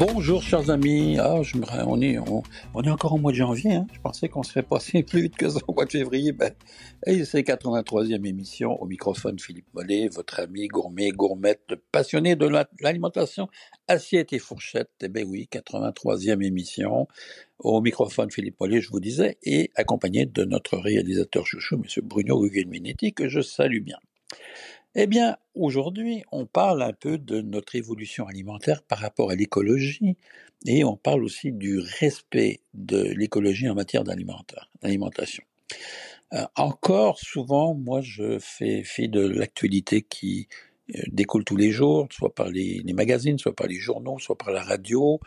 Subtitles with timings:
[0.00, 1.42] Bonjour chers amis, ah,
[1.86, 2.16] on, est,
[2.88, 3.86] encore au mois de janvier, hein.
[3.92, 6.32] je pensais qu'on serait passé plus vite que ça au mois de février.
[6.32, 6.54] Ben,
[7.06, 12.48] et c'est 83e émission, au microphone Philippe Mollet, votre ami gourmet, gourmette, passionné de
[12.80, 13.48] l'alimentation,
[13.88, 14.88] assiette et fourchette.
[15.02, 17.06] Eh ben oui, 83e émission,
[17.58, 21.82] au microphone Philippe Mollet, je vous disais, et accompagné de notre réalisateur chouchou, M.
[22.04, 23.98] Bruno Guglielminetti, que je salue bien.
[24.96, 30.16] Eh bien, aujourd'hui, on parle un peu de notre évolution alimentaire par rapport à l'écologie
[30.66, 35.44] et on parle aussi du respect de l'écologie en matière d'alimentation.
[36.32, 40.48] Euh, encore souvent, moi, je fais fi de l'actualité qui
[40.96, 44.50] euh, découle tous les jours, soit par les, magazines, soit par les journaux, soit par
[44.50, 45.20] la radio,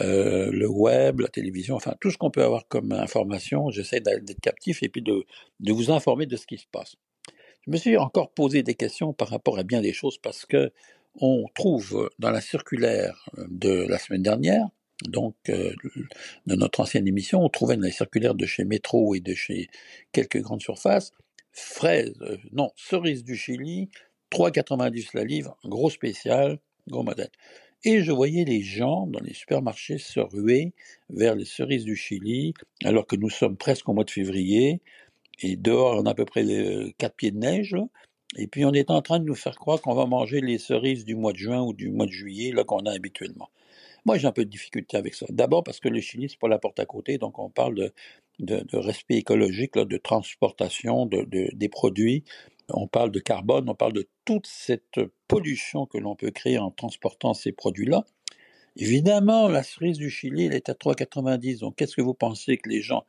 [0.00, 3.70] euh, le web, la télévision, enfin tout ce qu'on peut avoir comme information.
[3.70, 6.94] J'essaie d'être captif et puis de vous informer de ce qui se passe.
[7.70, 10.72] Je me suis encore posé des questions par rapport à bien des choses parce que
[11.20, 14.66] on trouve dans la circulaire de la semaine dernière,
[15.04, 15.72] donc euh,
[16.48, 19.68] de notre ancienne émission, on trouvait dans la circulaire de chez Métro et de chez
[20.10, 21.12] quelques grandes surfaces,
[21.52, 23.88] fraises, euh, non, cerises du Chili,
[24.32, 27.30] 3,90 la livre, gros spécial, gros modèle.
[27.84, 30.72] Et je voyais les gens dans les supermarchés se ruer
[31.08, 34.80] vers les cerises du Chili, alors que nous sommes presque au mois de février,
[35.40, 36.44] et dehors, on a à peu près
[36.98, 37.76] quatre pieds de neige.
[38.36, 41.04] Et puis, on est en train de nous faire croire qu'on va manger les cerises
[41.04, 43.48] du mois de juin ou du mois de juillet, là, qu'on a habituellement.
[44.04, 45.26] Moi, j'ai un peu de difficulté avec ça.
[45.28, 47.90] D'abord parce que le Chili, c'est pas la porte à côté, donc on parle
[48.38, 52.24] de, respect écologique, de transportation de, des produits.
[52.72, 56.70] On parle de carbone, on parle de toute cette pollution que l'on peut créer en
[56.70, 58.04] transportant ces produits-là.
[58.76, 61.58] Évidemment, la cerise du Chili, elle est à 3,90.
[61.60, 63.04] Donc, qu'est-ce que vous pensez que les gens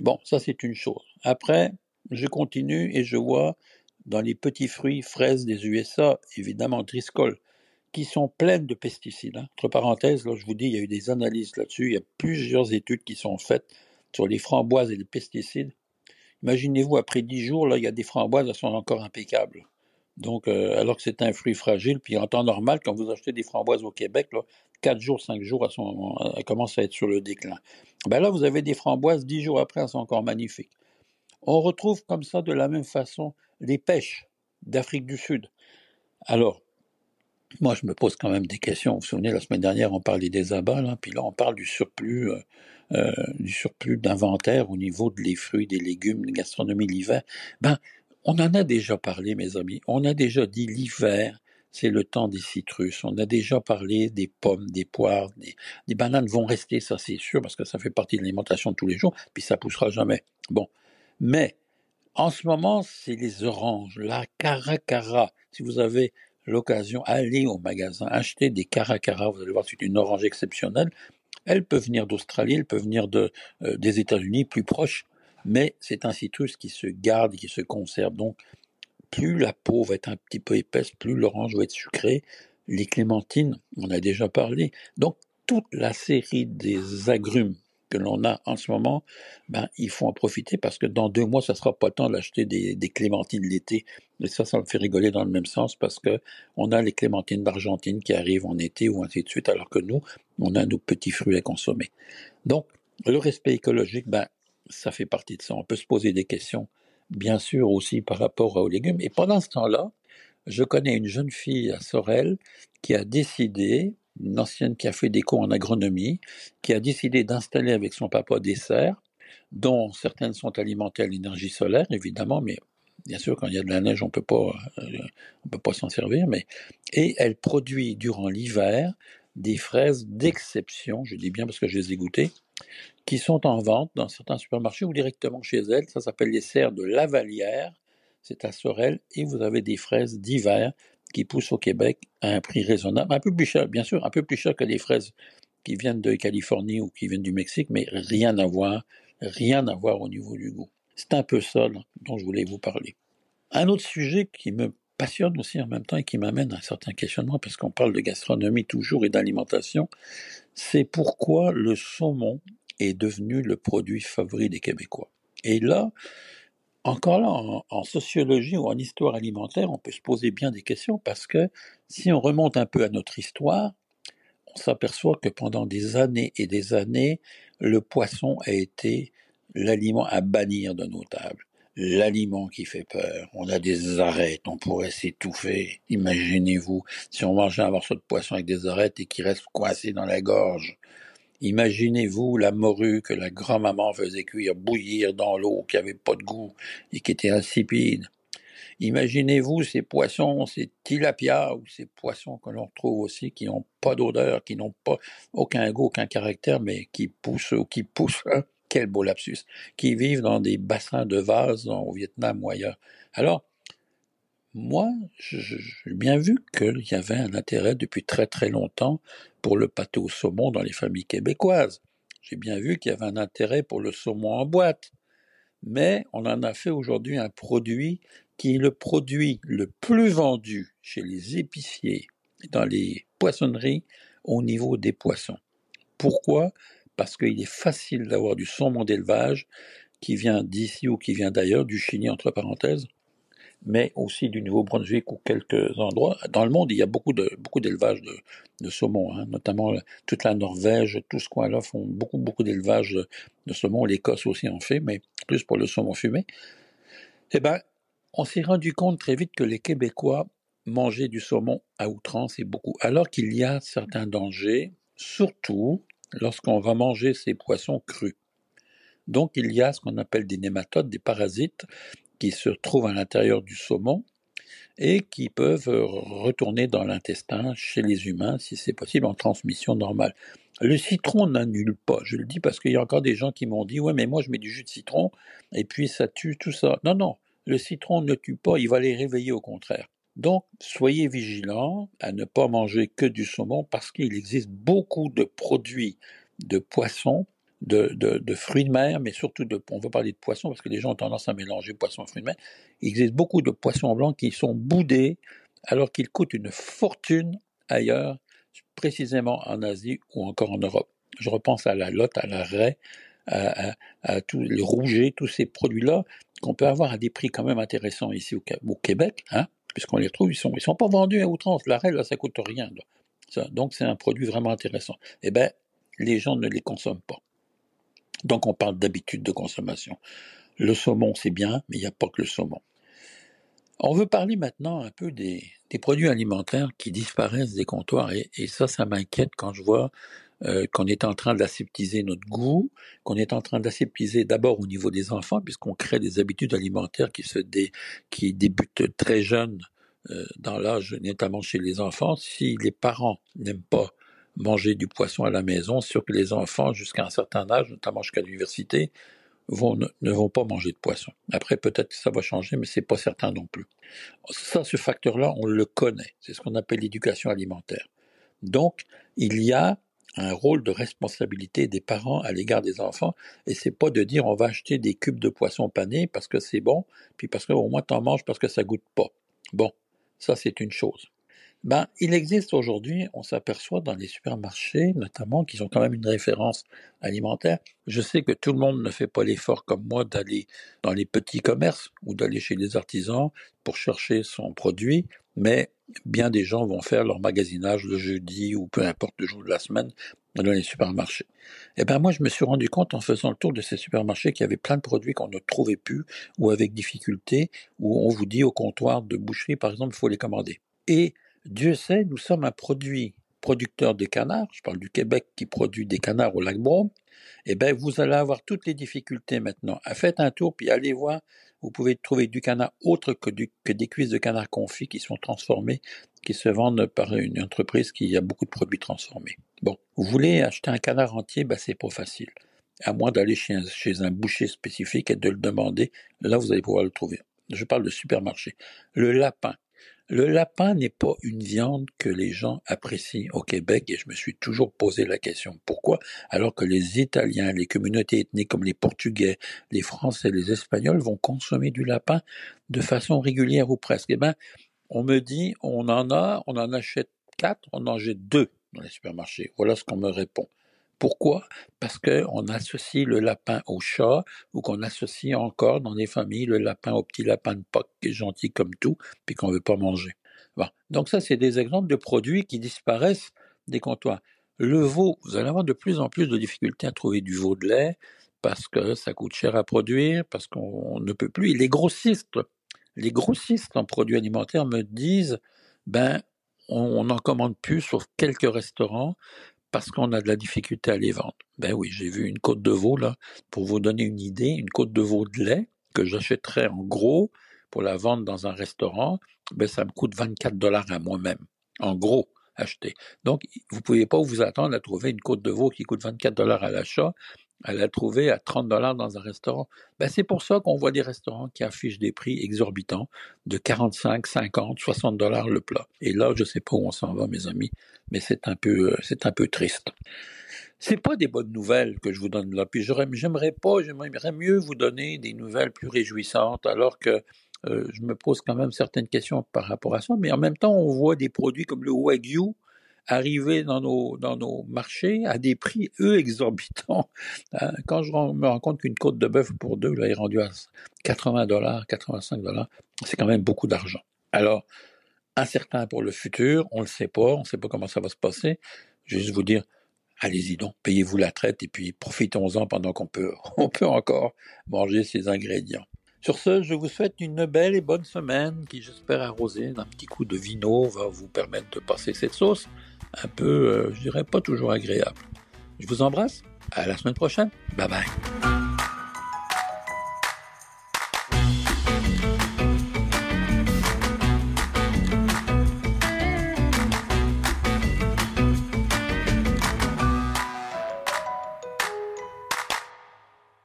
[0.00, 1.02] Bon, ça c'est une chose.
[1.22, 1.72] Après,
[2.10, 3.56] je continue et je vois
[4.04, 7.38] dans les petits fruits fraises des USA, évidemment Driscoll,
[7.92, 9.36] qui sont pleines de pesticides.
[9.36, 9.48] Hein.
[9.56, 11.96] Entre parenthèses, là, je vous dis, il y a eu des analyses là-dessus, il y
[11.96, 13.66] a plusieurs études qui sont faites
[14.14, 15.72] sur les framboises et les pesticides.
[16.42, 19.66] Imaginez-vous, après dix jours, là, il y a des framboises, elles sont encore impeccables.
[20.16, 23.32] Donc, euh, alors que c'est un fruit fragile, puis en temps normal, quand vous achetez
[23.32, 24.40] des framboises au Québec, là,
[24.80, 27.58] 4 jours, 5 jours, elles, sont, elles commencent à être sur le déclin.
[28.06, 30.70] Ben là, vous avez des framboises, 10 jours après, elles sont encore magnifiques.
[31.42, 34.26] On retrouve comme ça, de la même façon, les pêches
[34.62, 35.50] d'Afrique du Sud.
[36.26, 36.62] Alors,
[37.60, 38.94] moi, je me pose quand même des questions.
[38.94, 41.64] Vous vous souvenez, la semaine dernière, on parlait des abats, puis là, on parle du
[41.64, 42.40] surplus, euh,
[42.92, 47.22] euh, du surplus d'inventaire au niveau des fruits, des légumes, de gastronomie l'hiver.
[47.60, 47.78] Ben,
[48.26, 49.80] on en a déjà parlé, mes amis.
[49.86, 53.04] On a déjà dit l'hiver, c'est le temps des citrus.
[53.04, 57.40] On a déjà parlé des pommes, des poires, des, bananes vont rester, ça c'est sûr,
[57.40, 60.24] parce que ça fait partie de l'alimentation de tous les jours, puis ça poussera jamais.
[60.50, 60.66] Bon.
[61.20, 61.56] Mais,
[62.16, 65.30] en ce moment, c'est les oranges, la caracara.
[65.52, 66.12] Si vous avez
[66.46, 70.90] l'occasion, allez au magasin, achetez des caracara, vous allez voir, c'est une orange exceptionnelle.
[71.44, 73.28] Elle peut venir d'Australie, elle peut venir euh,
[73.76, 75.06] des États-Unis, plus proche
[75.46, 78.14] mais c'est un citrus qui se garde, qui se conserve.
[78.14, 78.36] Donc,
[79.10, 82.22] plus la peau va être un petit peu épaisse, plus l'orange va être sucrée.
[82.68, 84.72] Les clémentines, on a déjà parlé.
[84.96, 87.54] Donc, toute la série des agrumes
[87.88, 89.04] que l'on a en ce moment,
[89.48, 92.44] ben, il faut en profiter parce que dans deux mois, ça sera pas temps d'acheter
[92.44, 93.84] des, des, clémentines l'été.
[94.20, 96.20] Et ça, ça me fait rigoler dans le même sens parce que
[96.56, 99.78] on a les clémentines d'Argentine qui arrivent en été ou ainsi de suite, alors que
[99.78, 100.02] nous,
[100.40, 101.90] on a nos petits fruits à consommer.
[102.44, 102.66] Donc,
[103.04, 104.26] le respect écologique, ben,
[104.68, 105.54] ça fait partie de ça.
[105.54, 106.68] On peut se poser des questions,
[107.10, 109.00] bien sûr, aussi par rapport aux légumes.
[109.00, 109.90] Et pendant ce temps-là,
[110.46, 112.38] je connais une jeune fille à Sorel
[112.82, 116.20] qui a décidé, une ancienne qui a fait des cours en agronomie,
[116.62, 119.02] qui a décidé d'installer avec son papa des serres,
[119.52, 122.58] dont certaines sont alimentées à l'énergie solaire, évidemment, mais
[123.06, 124.98] bien sûr, quand il y a de la neige, on peut pas, euh,
[125.44, 126.46] on peut pas s'en servir, mais,
[126.92, 128.94] et elle produit durant l'hiver
[129.36, 132.30] des fraises d'exception, je dis bien parce que je les ai goûtées,
[133.04, 135.88] qui sont en vente dans certains supermarchés ou directement chez elles.
[135.88, 137.72] Ça s'appelle les serres de Lavalière.
[138.22, 140.72] C'est à Sorel et vous avez des fraises d'hiver
[141.14, 144.10] qui poussent au Québec à un prix raisonnable, un peu plus cher, bien sûr, un
[144.10, 145.12] peu plus cher que les fraises
[145.64, 148.84] qui viennent de Californie ou qui viennent du Mexique, mais rien à voir,
[149.20, 150.70] rien à voir au niveau du goût.
[150.96, 151.68] C'est un peu ça
[152.02, 152.96] dont je voulais vous parler.
[153.52, 156.60] Un autre sujet qui me passionne aussi en même temps et qui m'amène à un
[156.60, 159.88] certain questionnement, parce qu'on parle de gastronomie toujours et d'alimentation,
[160.54, 162.40] c'est pourquoi le saumon
[162.78, 165.10] est devenu le produit favori des Québécois.
[165.44, 165.90] Et là,
[166.84, 170.98] encore là, en, sociologie ou en histoire alimentaire, on peut se poser bien des questions
[170.98, 171.48] parce que
[171.88, 173.72] si on remonte un peu à notre histoire,
[174.46, 177.20] on s'aperçoit que pendant des années et des années,
[177.58, 179.12] le poisson a été
[179.54, 181.46] l'aliment à bannir de nos tables.
[181.76, 183.28] L'aliment qui fait peur.
[183.34, 185.80] On a des arêtes, on pourrait s'étouffer.
[185.88, 189.92] Imaginez-vous si on mangeait un morceau de poisson avec des arêtes et qui reste coincé
[189.92, 190.78] dans la gorge.
[191.42, 196.22] Imaginez-vous la morue que la grand-maman faisait cuire, bouillir dans l'eau, qui avait pas de
[196.22, 196.54] goût
[196.92, 198.06] et qui était insipide.
[198.80, 203.94] Imaginez-vous ces poissons, ces tilapia ou ces poissons que l'on retrouve aussi qui n'ont pas
[203.94, 204.98] d'odeur, qui n'ont pas
[205.32, 209.38] aucun goût, aucun caractère, mais qui poussent ou qui poussent, hein, quel beau lapsus,
[209.76, 212.78] qui vivent dans des bassins de vases au Vietnam ou ailleurs.
[213.12, 213.44] Alors,
[214.54, 215.58] moi, j'ai
[215.92, 219.02] bien vu qu'il y avait un intérêt depuis très très longtemps
[219.42, 221.82] pour le pâté au saumon dans les familles québécoises.
[222.22, 224.92] J'ai bien vu qu'il y avait un intérêt pour le saumon en boîte.
[225.62, 228.00] Mais on en a fait aujourd'hui un produit
[228.38, 232.06] qui est le produit le plus vendu chez les épiciers,
[232.50, 233.84] dans les poissonneries,
[234.24, 235.38] au niveau des poissons.
[235.98, 236.52] Pourquoi?
[236.96, 239.46] Parce qu'il est facile d'avoir du saumon d'élevage
[240.00, 242.86] qui vient d'ici ou qui vient d'ailleurs, du Chili entre parenthèses,
[243.64, 246.18] mais aussi du Nouveau-Brunswick ou quelques endroits.
[246.30, 248.02] Dans le monde, il y a beaucoup de beaucoup d'élevages
[248.60, 249.72] de, saumon, hein, notamment
[250.06, 253.08] toute la Norvège, tout ce coin-là font beaucoup beaucoup d'élevage de,
[253.46, 253.84] de, saumon.
[253.84, 256.26] L'Écosse aussi en fait, mais plus pour le saumon fumé.
[257.32, 257.60] Eh ben,
[258.12, 260.28] on s'est rendu compte très vite que les Québécois
[260.64, 265.82] mangeaient du saumon à outrance et beaucoup, alors qu'il y a certains dangers, surtout
[266.12, 268.14] lorsqu'on va manger ces poissons crus.
[269.06, 271.66] Donc il y a ce qu'on appelle des nématodes, des parasites,
[272.18, 274.04] qui se trouvent à l'intérieur du saumon
[274.78, 280.14] et qui peuvent retourner dans l'intestin chez les humains, si c'est possible, en transmission normale.
[280.60, 283.46] Le citron n'annule pas, je le dis parce qu'il y a encore des gens qui
[283.46, 285.10] m'ont dit, ouais, mais moi je mets du jus de citron
[285.52, 286.80] et puis ça tue tout ça.
[286.84, 287.16] Non, non,
[287.46, 289.88] le citron ne tue pas, il va les réveiller au contraire.
[290.16, 295.24] Donc, soyez vigilants à ne pas manger que du saumon parce qu'il existe beaucoup de
[295.24, 295.98] produits
[296.38, 297.26] de poissons,
[297.60, 300.80] de, fruits de mer, mais surtout de, on va parler de poissons parce que les
[300.80, 302.36] gens ont tendance à mélanger poissons et fruits de mer.
[302.80, 305.18] Il existe beaucoup de poissons blancs qui sont boudés
[305.64, 308.18] alors qu'ils coûtent une fortune ailleurs,
[308.74, 310.88] précisément en Asie ou encore en Europe.
[311.18, 312.78] Je repense à la lotte, à la raie,
[313.26, 316.04] à, à, tous les rougets, tous ces produits-là
[316.40, 320.06] qu'on peut avoir à des prix quand même intéressants ici au, Québec, hein, puisqu'on les
[320.06, 321.66] retrouve, ils sont, ils sont pas vendus à outrance.
[321.66, 322.70] L'arrêt, là, ça coûte rien.
[323.50, 324.94] Donc, c'est un produit vraiment intéressant.
[325.22, 325.50] Eh bien,
[325.98, 327.18] les gens ne les consomment pas.
[328.24, 329.98] Donc, on parle d'habitude de consommation.
[330.56, 332.62] Le saumon, c'est bien, mais il n'y a pas que le saumon.
[333.78, 335.44] On veut parler maintenant un peu des,
[335.82, 339.90] produits alimentaires qui disparaissent des comptoirs, et ça, ça m'inquiète quand je vois
[340.44, 342.70] euh, qu'on est en train d'aseptiser notre goût,
[343.04, 347.10] qu'on est en train d'aseptiser d'abord au niveau des enfants, puisqu'on crée des habitudes alimentaires
[347.10, 347.38] qui se
[348.10, 349.60] qui débutent très jeunes
[350.10, 352.16] euh, dans l'âge, notamment chez les enfants.
[352.16, 353.90] Si les parents n'aiment pas
[354.36, 358.02] manger du poisson à la maison, sûr que les enfants, jusqu'à un certain âge, notamment
[358.02, 358.92] jusqu'à l'université,
[359.48, 361.12] vont, ne, vont pas manger de poisson.
[361.32, 363.66] Après, peut-être que ça va changer, mais c'est pas certain non plus.
[364.30, 366.14] Ça, ce facteur-là, on le connaît.
[366.20, 367.88] C'est ce qu'on appelle l'éducation alimentaire.
[368.42, 368.84] Donc,
[369.16, 369.78] il y a
[370.16, 373.14] un rôle de responsabilité des parents à l'égard des enfants,
[373.46, 376.40] et c'est pas de dire on va acheter des cubes de poisson pané parce que
[376.40, 376.84] c'est bon,
[377.16, 379.08] puis parce que au moins t'en manges parce que ça goûte pas.
[379.52, 379.72] Bon,
[380.18, 381.10] ça c'est une chose.
[381.64, 386.06] Ben, il existe aujourd'hui, on s'aperçoit dans les supermarchés, notamment, qui ont quand même une
[386.06, 386.62] référence
[387.00, 387.58] alimentaire.
[387.88, 390.46] Je sais que tout le monde ne fait pas l'effort comme moi d'aller
[390.84, 393.30] dans les petits commerces ou d'aller chez les artisans
[393.64, 395.70] pour chercher son produit, mais
[396.04, 399.48] bien des gens vont faire leur magasinage le jeudi ou peu importe le jour de
[399.48, 399.90] la semaine
[400.34, 401.26] dans les supermarchés.
[401.76, 403.76] Et eh ben moi, je me suis rendu compte en faisant le tour de ces
[403.76, 406.04] supermarchés qu'il y avait plein de produits qu'on ne trouvait plus
[406.38, 410.08] ou avec difficulté, où on vous dit au comptoir de boucherie, par exemple, il faut
[410.08, 410.60] les commander.
[410.88, 411.14] Et
[411.46, 415.86] Dieu sait, nous sommes un produit producteur de canards, je parle du Québec qui produit
[415.86, 416.90] des canards au lac Brome,
[417.46, 419.80] eh bien, vous allez avoir toutes les difficultés maintenant.
[419.94, 421.20] Faites un tour, puis allez voir,
[421.66, 425.80] vous pouvez trouver du canard autre que, des cuisses de canard confit qui sont transformées,
[426.24, 429.36] qui se vendent par une entreprise qui a beaucoup de produits transformés.
[429.62, 432.28] Bon, vous voulez acheter un canard entier, ben, c'est pas facile.
[432.84, 436.84] À moins d'aller chez un boucher spécifique et de le demander, là, vous allez pouvoir
[436.84, 437.20] le trouver.
[437.52, 438.54] Je parle de supermarché.
[438.92, 439.56] Le lapin,
[440.08, 444.14] le lapin n'est pas une viande que les gens apprécient au Québec et je me
[444.14, 445.98] suis toujours posé la question pourquoi?
[446.30, 449.38] Alors que les Italiens, les communautés ethniques comme les Portugais,
[449.72, 452.20] les Français, les Espagnols vont consommer du lapin
[452.70, 454.10] de façon régulière ou presque.
[454.10, 454.34] Eh ben,
[454.90, 458.82] on me dit on en a, on en achète quatre, on en jette deux dans
[458.82, 459.52] les supermarchés.
[459.56, 460.48] Voilà ce qu'on me répond.
[460.98, 461.46] Pourquoi?
[461.78, 464.24] Parce qu'on associe le lapin au chat
[464.54, 468.08] ou qu'on associe encore dans les familles le lapin au petit lapin de Pâques qui
[468.08, 470.12] est gentil comme tout, puis qu'on ne veut pas manger.
[470.90, 473.32] Donc ça, c'est des exemples de produits qui disparaissent
[473.66, 474.20] des comptoirs.
[474.58, 477.56] Le veau, vous allez avoir de plus en plus de difficultés à trouver du veau
[477.56, 477.98] de lait
[478.40, 481.56] parce que ça coûte cher à produire, parce qu'on ne peut plus.
[481.56, 482.38] Les grossistes,
[482.94, 485.38] les grossistes en produits alimentaires me disent,
[485.86, 486.22] ben,
[486.68, 489.16] on n'en commande plus sauf quelques restaurants
[489.76, 491.36] parce qu'on a de la difficulté à les vendre.
[491.58, 493.14] Ben oui, j'ai vu une côte de veau là,
[493.50, 497.30] pour vous donner une idée, une côte de veau de lait que j'achèterais en gros
[497.70, 499.18] pour la vendre dans un restaurant,
[499.54, 501.40] ben ça me coûte 24 dollars à moi-même,
[501.78, 502.94] en gros acheter.
[503.24, 506.02] Donc, vous ne pouvez pas vous attendre à trouver une côte de veau qui coûte
[506.04, 507.12] 24 dollars à l'achat
[507.64, 509.68] à la trouver à 30 dollars dans un restaurant.
[509.98, 513.08] Ben, c'est pour ça qu'on voit des restaurants qui affichent des prix exorbitants
[513.46, 515.86] de 45, 50, 60 dollars le plat.
[516.00, 517.70] Et là, je ne sais pas où on s'en va, mes amis,
[518.10, 519.88] mais c'est un peu, euh, c'est un peu triste.
[520.78, 522.66] C'est pas des bonnes nouvelles que je vous donne là.
[522.66, 527.22] Puis j'aimerais pas, j'aimerais mieux vous donner des nouvelles plus réjouissantes, alors que
[527.66, 530.14] euh, je me pose quand même certaines questions par rapport à ça.
[530.18, 532.54] Mais en même temps, on voit des produits comme le Wagyu
[533.06, 537.10] arriver dans nos, dans nos marchés à des prix, eux, exorbitants.
[537.52, 540.40] Hein, quand je me rends compte qu'une côte de bœuf pour deux là, est rendue
[540.40, 540.50] à
[541.04, 542.68] 80 dollars, 85 dollars,
[543.04, 544.00] c'est quand même beaucoup d'argent.
[544.32, 544.66] Alors,
[545.36, 548.00] incertain pour le futur, on ne le sait pas, on ne sait pas comment ça
[548.00, 548.58] va se passer.
[549.04, 549.64] Je vais juste vous dire,
[550.20, 554.34] allez-y donc, payez-vous la traite et puis profitons-en pendant qu'on peut, on peut encore
[554.66, 555.86] manger ces ingrédients.
[556.22, 560.06] Sur ce, je vous souhaite une belle et bonne semaine qui, j'espère, arrosée d'un petit
[560.06, 562.68] coup de vino, va vous permettre de passer cette sauce
[563.22, 565.18] un peu, euh, je dirais, pas toujours agréable.
[565.78, 566.42] Je vous embrasse.
[566.72, 567.50] À la semaine prochaine.
[567.76, 568.55] Bye bye.